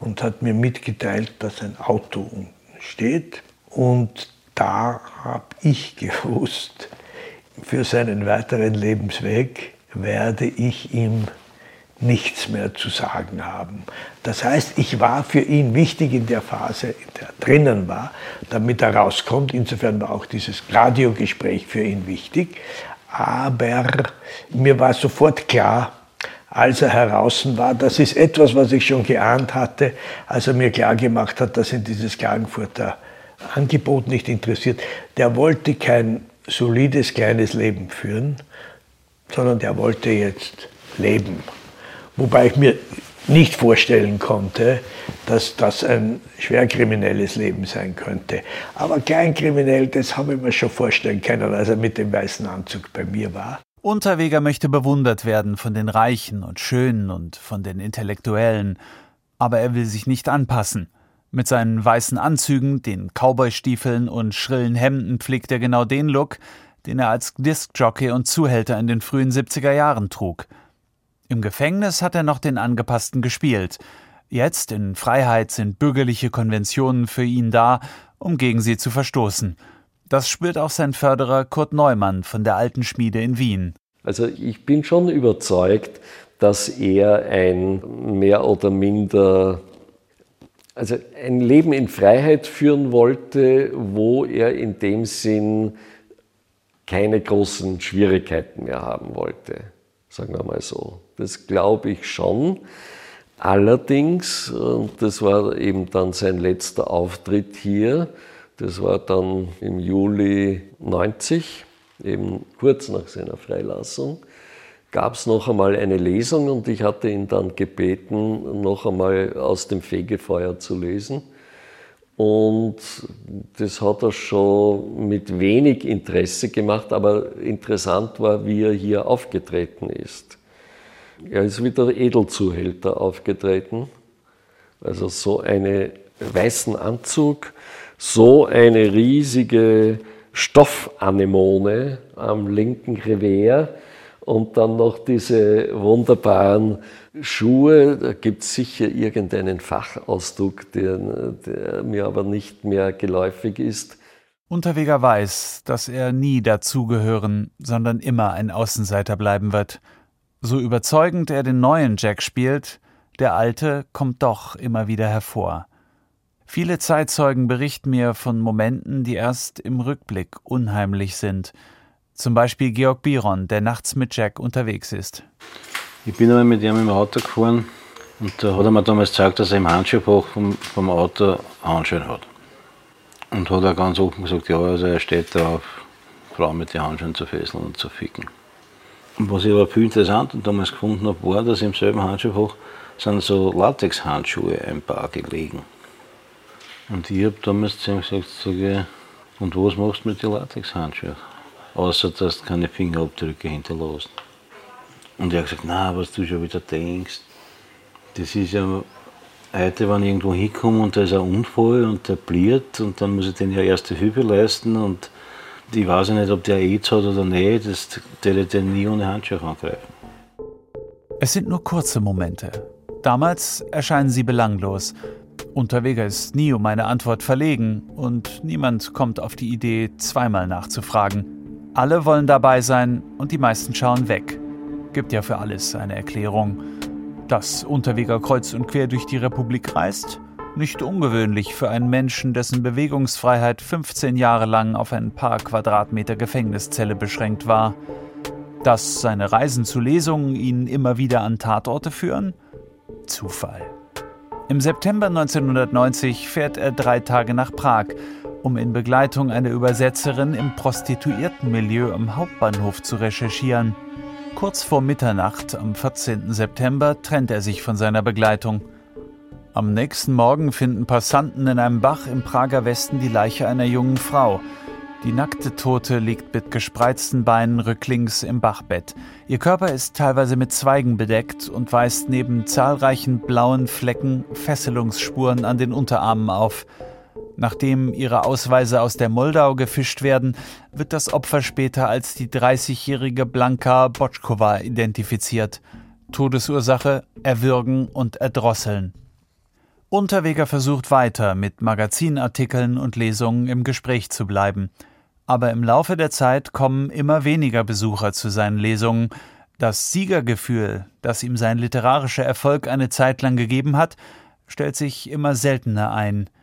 [0.00, 2.28] und hat mir mitgeteilt, dass ein Auto
[2.80, 3.42] steht.
[3.70, 6.88] Und da habe ich gewusst,
[7.62, 11.28] für seinen weiteren Lebensweg werde ich ihm
[12.02, 13.84] nichts mehr zu sagen haben.
[14.22, 18.12] Das heißt, ich war für ihn wichtig in der Phase, in der er drinnen war,
[18.50, 19.54] damit er rauskommt.
[19.54, 22.56] Insofern war auch dieses Radiogespräch für ihn wichtig.
[23.10, 23.86] Aber
[24.50, 25.92] mir war sofort klar,
[26.48, 29.94] als er heraus war, das ist etwas, was ich schon geahnt hatte,
[30.26, 32.98] als er mir klar gemacht hat, dass ihn dieses Klagenfurter
[33.54, 34.80] Angebot nicht interessiert.
[35.16, 38.36] Der wollte kein solides kleines Leben führen,
[39.34, 41.42] sondern der wollte jetzt leben.
[42.16, 42.76] Wobei ich mir
[43.28, 44.80] nicht vorstellen konnte,
[45.26, 48.42] dass das ein schwer kriminelles Leben sein könnte.
[48.74, 52.92] Aber kleinkriminell, das habe ich mir schon vorstellen können, als er mit dem weißen Anzug
[52.92, 53.60] bei mir war.
[53.80, 58.78] Unterweger möchte bewundert werden von den Reichen und Schönen und von den Intellektuellen,
[59.38, 60.88] aber er will sich nicht anpassen.
[61.32, 66.38] Mit seinen weißen Anzügen, den Cowboystiefeln und schrillen Hemden pflegt er genau den Look,
[66.86, 70.46] den er als Diskjockey und Zuhälter in den frühen 70er Jahren trug.
[71.32, 73.78] Im Gefängnis hat er noch den Angepassten gespielt.
[74.28, 77.80] Jetzt in Freiheit sind bürgerliche Konventionen für ihn da,
[78.18, 79.56] um gegen sie zu verstoßen.
[80.10, 83.72] Das spürt auch sein Förderer Kurt Neumann von der Alten Schmiede in Wien.
[84.02, 86.02] Also ich bin schon überzeugt,
[86.38, 89.62] dass er ein mehr oder minder
[90.74, 95.78] also ein Leben in Freiheit führen wollte, wo er in dem Sinn
[96.86, 99.72] keine großen Schwierigkeiten mehr haben wollte,
[100.10, 101.01] sagen wir mal so.
[101.16, 102.60] Das glaube ich schon.
[103.38, 108.08] Allerdings, und das war eben dann sein letzter Auftritt hier,
[108.56, 111.64] das war dann im Juli 90,
[112.04, 114.18] eben kurz nach seiner Freilassung,
[114.92, 119.66] gab es noch einmal eine Lesung und ich hatte ihn dann gebeten, noch einmal aus
[119.66, 121.22] dem Fegefeuer zu lesen.
[122.16, 122.76] Und
[123.58, 129.88] das hat er schon mit wenig Interesse gemacht, aber interessant war, wie er hier aufgetreten
[129.88, 130.38] ist.
[131.30, 133.88] Er ist wie der Edelzuhälter aufgetreten.
[134.80, 137.52] Also so einen weißen Anzug,
[137.98, 140.00] so eine riesige
[140.32, 143.68] Stoffanemone am linken Revers
[144.20, 146.78] und dann noch diese wunderbaren
[147.20, 147.96] Schuhe.
[147.96, 153.98] Da gibt es sicher irgendeinen Fachausdruck, der, der mir aber nicht mehr geläufig ist.
[154.48, 159.80] Unterweger weiß, dass er nie dazugehören, sondern immer ein Außenseiter bleiben wird.
[160.42, 162.80] So überzeugend er den neuen Jack spielt,
[163.18, 165.66] der alte kommt doch immer wieder hervor.
[166.44, 171.52] Viele Zeitzeugen berichten mir von Momenten, die erst im Rückblick unheimlich sind–
[172.14, 175.22] zum Beispiel Georg Biron, der nachts mit Jack unterwegs ist.
[176.04, 177.66] Ich bin einmal mit ihm im Auto gefahren
[178.20, 182.06] und da hat er mir damals gezeigt, dass er im Handschuhfach vom, vom Auto Handschuhe
[182.06, 182.20] hat.
[183.30, 185.62] Und hat er ganz offen gesagt, ja, also er steht darauf,
[186.36, 188.26] Frauen mit den Handschuhen zu fesseln und zu ficken.
[189.18, 192.56] Was ich aber viel interessant und damals gefunden habe, war, dass im selben Handschuhfach
[192.98, 195.62] sind so Latex-Handschuhe ein paar gelegen.
[196.88, 198.86] Und ich habe damals zu ihm gesagt, sage,
[199.38, 201.16] und was machst du mit den Latex-Handschuhen?
[201.74, 204.10] außer dass du keine Fingerabdrücke hinterlässt.
[205.18, 207.20] Und er hat gesagt, na, was du schon wieder denkst,
[208.14, 208.82] das ist ja
[209.52, 213.16] heute, wenn ich irgendwo hinkomme und da ist ein Unfall und der bliert und dann
[213.16, 215.10] muss ich den ja erste Hilfe leisten und
[215.74, 219.06] ich weiß nicht, ob der AIDS hat oder nicht, das werde ich den nie ohne
[219.06, 219.92] Handschuhe angreifen.
[221.20, 222.50] Es sind nur kurze Momente.
[223.02, 224.94] Damals erscheinen sie belanglos.
[225.54, 231.24] Unterwegs ist nie um eine Antwort verlegen und niemand kommt auf die Idee, zweimal nachzufragen.
[231.74, 234.38] Alle wollen dabei sein und die meisten schauen weg.
[234.92, 236.62] Gibt ja für alles eine Erklärung.
[237.28, 240.20] Dass Unterweger kreuz und quer durch die Republik reist?
[240.54, 246.94] Nicht ungewöhnlich für einen Menschen, dessen Bewegungsfreiheit 15 Jahre lang auf ein paar Quadratmeter Gefängniszelle
[246.94, 247.74] beschränkt war.
[248.62, 252.34] Dass seine Reisen zu Lesungen ihn immer wieder an Tatorte führen?
[253.06, 253.62] Zufall.
[254.48, 257.86] Im September 1990 fährt er drei Tage nach Prag,
[258.42, 263.74] um in Begleitung einer Übersetzerin im Prostituiertenmilieu am Hauptbahnhof zu recherchieren.
[264.34, 266.30] Kurz vor Mitternacht am 14.
[266.34, 268.60] September trennt er sich von seiner Begleitung.
[269.54, 273.98] Am nächsten Morgen finden Passanten in einem Bach im Prager Westen die Leiche einer jungen
[273.98, 274.40] Frau.
[275.04, 278.94] Die nackte Tote liegt mit gespreizten Beinen rücklings im Bachbett.
[279.28, 285.58] Ihr Körper ist teilweise mit Zweigen bedeckt und weist neben zahlreichen blauen Flecken Fesselungsspuren an
[285.58, 286.64] den Unterarmen auf.
[287.36, 290.34] Nachdem ihre Ausweise aus der Moldau gefischt werden,
[290.72, 295.60] wird das Opfer später als die 30-jährige Blanka Botschkova identifiziert.
[296.10, 298.94] Todesursache Erwürgen und Erdrosseln.
[299.92, 304.70] Unterweger versucht weiter, mit Magazinartikeln und Lesungen im Gespräch zu bleiben.
[305.26, 309.10] Aber im Laufe der Zeit kommen immer weniger Besucher zu seinen Lesungen.
[309.58, 313.96] Das Siegergefühl, das ihm sein literarischer Erfolg eine Zeit lang gegeben hat,
[314.46, 316.30] stellt sich immer seltener ein–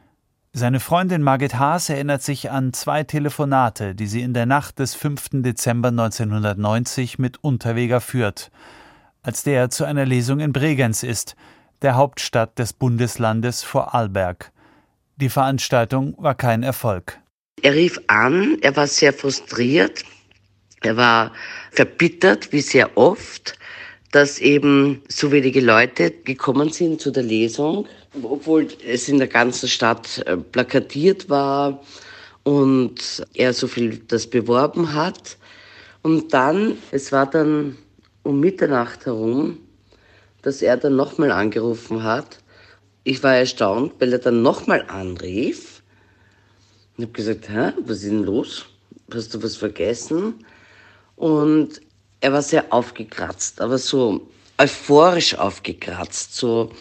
[0.52, 4.96] seine Freundin Margit Haas erinnert sich an zwei Telefonate, die sie in der Nacht des
[4.96, 5.44] 5.
[5.44, 8.50] Dezember 1990 mit Unterweger führt,
[9.22, 11.36] als der zu einer Lesung in Bregenz ist,
[11.82, 14.52] der Hauptstadt des Bundeslandes Vorarlberg.
[15.18, 17.20] Die Veranstaltung war kein Erfolg.
[17.62, 20.04] Er rief an, er war sehr frustriert,
[20.82, 21.34] er war
[21.72, 23.58] verbittert, wie sehr oft,
[24.12, 27.86] dass eben so wenige Leute gekommen sind zu der Lesung
[28.24, 31.82] obwohl es in der ganzen Stadt äh, plakatiert war
[32.44, 35.38] und er so viel das beworben hat.
[36.02, 37.78] Und dann, es war dann
[38.24, 39.58] um Mitternacht herum,
[40.42, 42.40] dass er dann nochmal angerufen hat
[43.10, 45.82] ich war erstaunt, weil er dann nochmal anrief.
[46.98, 48.66] Ich habe gesagt, Hä, was ist denn los?
[49.12, 50.46] Hast du was vergessen?
[51.16, 51.82] Und
[52.22, 54.28] er war sehr aufgekratzt, aber so
[54.58, 56.72] euphorisch aufgekratzt, so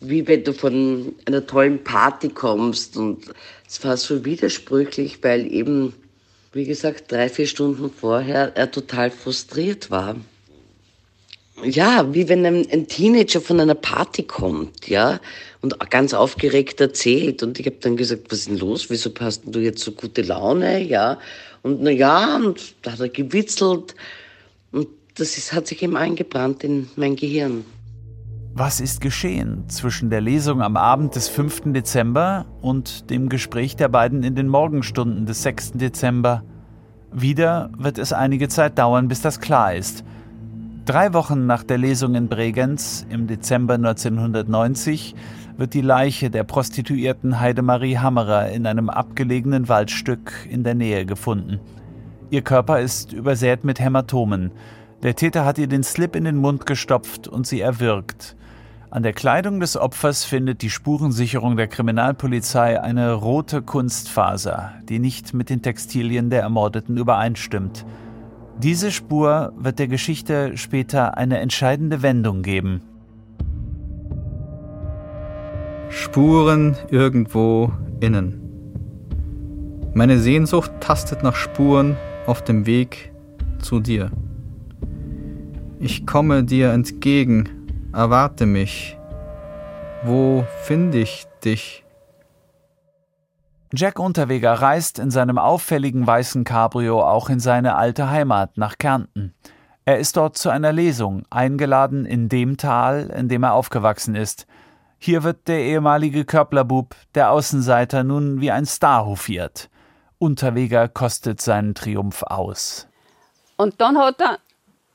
[0.00, 2.96] wie wenn du von einer tollen Party kommst.
[2.96, 3.24] Und
[3.66, 5.94] es war so widersprüchlich, weil eben,
[6.52, 10.14] wie gesagt, drei, vier Stunden vorher er total frustriert war.
[11.64, 15.20] Ja, wie wenn ein, Teenager von einer Party kommt, ja,
[15.60, 17.42] und ganz aufgeregt erzählt.
[17.42, 18.90] Und ich habe dann gesagt, was ist denn los?
[18.90, 20.82] Wieso hast du jetzt so gute Laune?
[20.82, 21.18] Ja,
[21.62, 23.94] und na ja, und da hat er gewitzelt.
[24.70, 27.64] Und das ist, hat sich eben eingebrannt in mein Gehirn.
[28.54, 31.72] Was ist geschehen zwischen der Lesung am Abend des 5.
[31.72, 35.72] Dezember und dem Gespräch der beiden in den Morgenstunden des 6.
[35.72, 36.44] Dezember?
[37.12, 40.04] Wieder wird es einige Zeit dauern, bis das klar ist.
[40.88, 45.14] Drei Wochen nach der Lesung in Bregenz im Dezember 1990
[45.58, 51.60] wird die Leiche der Prostituierten Heidemarie Hammerer in einem abgelegenen Waldstück in der Nähe gefunden.
[52.30, 54.50] Ihr Körper ist übersät mit Hämatomen.
[55.02, 58.34] Der Täter hat ihr den Slip in den Mund gestopft und sie erwürgt.
[58.88, 65.34] An der Kleidung des Opfers findet die Spurensicherung der Kriminalpolizei eine rote Kunstfaser, die nicht
[65.34, 67.84] mit den Textilien der Ermordeten übereinstimmt.
[68.62, 72.80] Diese Spur wird der Geschichte später eine entscheidende Wendung geben.
[75.90, 78.42] Spuren irgendwo innen.
[79.94, 81.96] Meine Sehnsucht tastet nach Spuren
[82.26, 83.12] auf dem Weg
[83.60, 84.10] zu dir.
[85.78, 87.48] Ich komme dir entgegen,
[87.92, 88.98] erwarte mich.
[90.02, 91.84] Wo finde ich dich?
[93.72, 99.34] Jack Unterweger reist in seinem auffälligen weißen Cabrio auch in seine alte Heimat nach Kärnten.
[99.84, 104.46] Er ist dort zu einer Lesung, eingeladen in dem Tal, in dem er aufgewachsen ist.
[104.98, 109.68] Hier wird der ehemalige Körplerbub, der Außenseiter, nun wie ein Star hofiert.
[110.18, 112.88] Unterweger kostet seinen Triumph aus.
[113.56, 114.38] Und dann hat er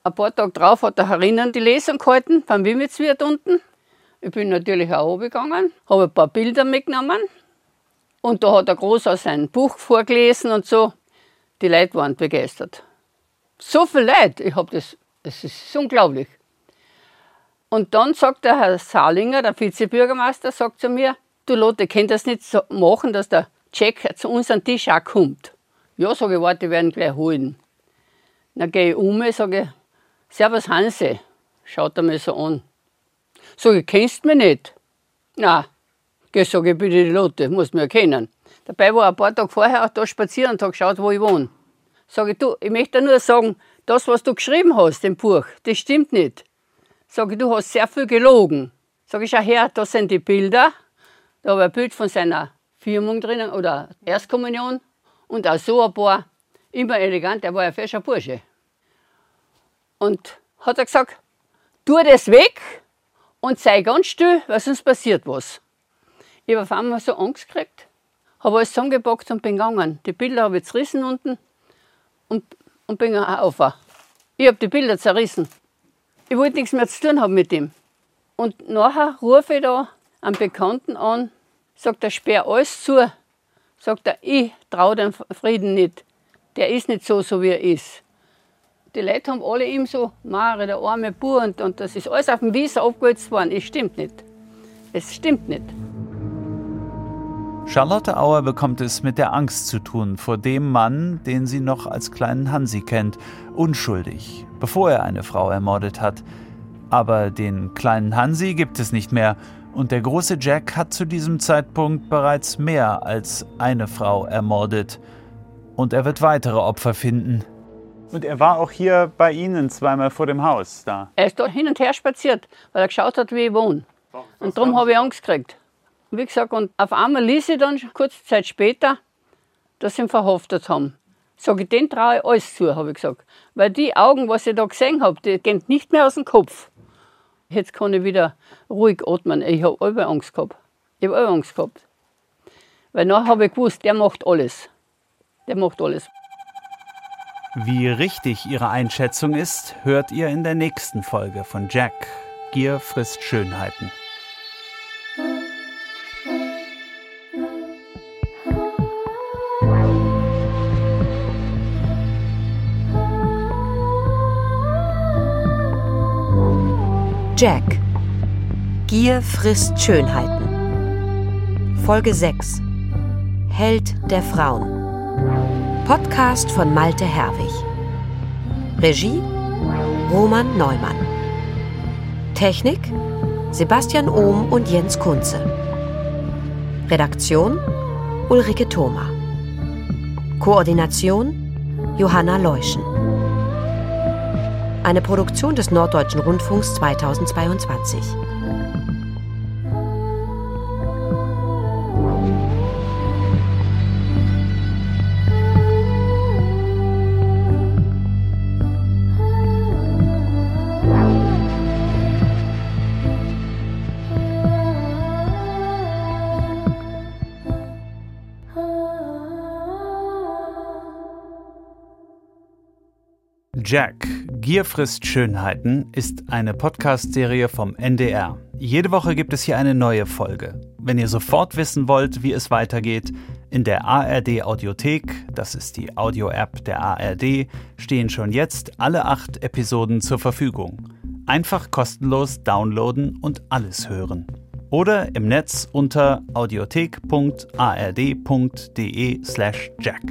[0.04, 3.62] ein paar Tage drauf hat er herinnen die Lesung gehalten beim Wimmitzwirt unten.
[4.20, 7.20] Ich bin natürlich auch gegangen, habe ein paar Bilder mitgenommen.
[8.26, 10.94] Und da hat er groß aus seinem Buch vorgelesen und so.
[11.62, 12.82] Die Leute waren begeistert.
[13.60, 16.30] So viel Leute, ich habe das, das ist unglaublich.
[17.68, 22.26] Und dann sagt der Herr Salinger, der Vizebürgermeister, sagt zu mir, du Lotte, könnt das
[22.26, 25.52] nicht so machen, dass der Jack zu uns an Tisch auch kommt?
[25.98, 27.58] Ja, sage ich, warte, werden gleich holen.
[28.56, 29.74] Dann gehe ich um, sage
[30.30, 31.20] Servus Hanse,
[31.66, 32.64] schaut er mich so an.
[33.58, 34.74] Sag ich, kennst du mich nicht?
[35.36, 35.66] Na,
[36.34, 38.28] geh, sag ich, bitte die Lotte, musst mich erkennen.
[38.66, 41.50] Dabei war ein paar Tage vorher auch da spazieren und hat geschaut, wo ich wohne.
[42.08, 43.56] Sag ich, du, ich möchte nur sagen,
[43.86, 46.44] das, was du geschrieben hast, im Buch, das stimmt nicht.
[47.08, 48.72] Sag ich, du hast sehr viel gelogen.
[49.06, 50.74] Sag ich, schau her, da sind die Bilder.
[51.44, 54.82] Da habe ich ein Bild von seiner Firmung drinnen oder Erstkommunion
[55.28, 56.26] und auch so ein paar,
[56.72, 58.42] immer elegant, der war ein fescher Bursche.
[60.00, 61.18] Und hat er gesagt,
[61.86, 62.60] tu das weg
[63.40, 65.63] und sei ganz still, weil sonst passiert was.
[66.46, 67.88] Ich habe auf einmal so Angst gekriegt,
[68.40, 70.00] habe alles zusammengepackt und bin gegangen.
[70.06, 71.38] Die Bilder habe ich zerrissen unten
[72.28, 72.44] und,
[72.88, 73.60] und bin auf.
[74.38, 75.48] Ich habe die Bilder zerrissen.
[76.30, 77.72] Ich wollte nichts mehr zu tun haben mit ihm.
[78.36, 79.90] Und nachher rufe ich da
[80.22, 81.32] einen Bekannten an,
[81.76, 83.12] sagt er, sperr alles zu.
[83.78, 86.04] Sagt er, ich traue dem Frieden nicht.
[86.56, 88.04] Der ist nicht so, so wie er ist
[88.96, 92.30] die Leute haben alle ihm so, Mare, der arme Bub, und, und das ist alles
[92.30, 93.52] auf dem Wies abgeholzt worden.
[93.52, 94.14] Es stimmt nicht.
[94.92, 95.64] Es stimmt nicht.
[97.66, 101.88] Charlotte Auer bekommt es mit der Angst zu tun vor dem Mann, den sie noch
[101.88, 103.18] als kleinen Hansi kennt,
[103.56, 106.24] unschuldig, bevor er eine Frau ermordet hat.
[106.90, 109.38] Aber den kleinen Hansi gibt es nicht mehr
[109.74, 115.00] und der große Jack hat zu diesem Zeitpunkt bereits mehr als eine Frau ermordet.
[115.76, 117.44] Und er wird weitere Opfer finden,
[118.14, 121.10] und er war auch hier bei Ihnen zweimal vor dem Haus da.
[121.16, 123.86] Er ist da hin und her spaziert, weil er geschaut hat, wie ich wohne.
[124.38, 125.58] Und darum habe ich Angst gekriegt.
[126.16, 129.00] Wie gesagt, und auf einmal ließ ich dann kurze Zeit später,
[129.80, 130.96] dass sie ihn verhaftet haben.
[131.38, 133.26] Sag ich, den traue ich alles zu, habe ich gesagt.
[133.56, 136.70] Weil die Augen, was ich da gesehen habe, die gehen nicht mehr aus dem Kopf.
[137.50, 138.36] Jetzt kann ich wieder
[138.70, 139.42] ruhig atmen.
[139.42, 140.56] Ich habe alle Angst gehabt.
[141.00, 141.82] Ich habe alle Angst gehabt.
[142.92, 144.70] Weil nachher habe ich gewusst, der macht alles.
[145.48, 146.08] Der macht alles.
[147.56, 152.06] Wie richtig Ihre Einschätzung ist, hört ihr in der nächsten Folge von Jack.
[152.52, 153.92] Gier frisst Schönheiten.
[167.44, 167.78] Jack.
[168.88, 171.76] Gier frisst Schönheiten.
[171.86, 172.62] Folge 6
[173.50, 175.84] Held der Frauen.
[175.86, 177.52] Podcast von Malte Herwig.
[178.82, 179.22] Regie
[180.10, 180.96] Roman Neumann.
[182.34, 182.80] Technik
[183.52, 185.42] Sebastian Ohm und Jens Kunze.
[186.90, 187.60] Redaktion
[188.30, 189.10] Ulrike Thoma.
[190.40, 191.36] Koordination
[191.98, 192.93] Johanna Leuschen.
[194.84, 198.02] Eine Produktion des Norddeutschen Rundfunks 2022.
[223.66, 224.06] Jack,
[224.44, 228.38] Gier frisst Schönheiten ist eine Podcast-Serie vom NDR.
[228.60, 230.60] Jede Woche gibt es hier eine neue Folge.
[230.78, 233.14] Wenn ihr sofort wissen wollt, wie es weitergeht,
[233.52, 239.42] in der ARD Audiothek, das ist die Audio-App der ARD, stehen schon jetzt alle acht
[239.42, 240.90] Episoden zur Verfügung.
[241.26, 244.28] Einfach kostenlos downloaden und alles hören.
[244.72, 250.02] Oder im Netz unter audiothek.ard.de slash jack.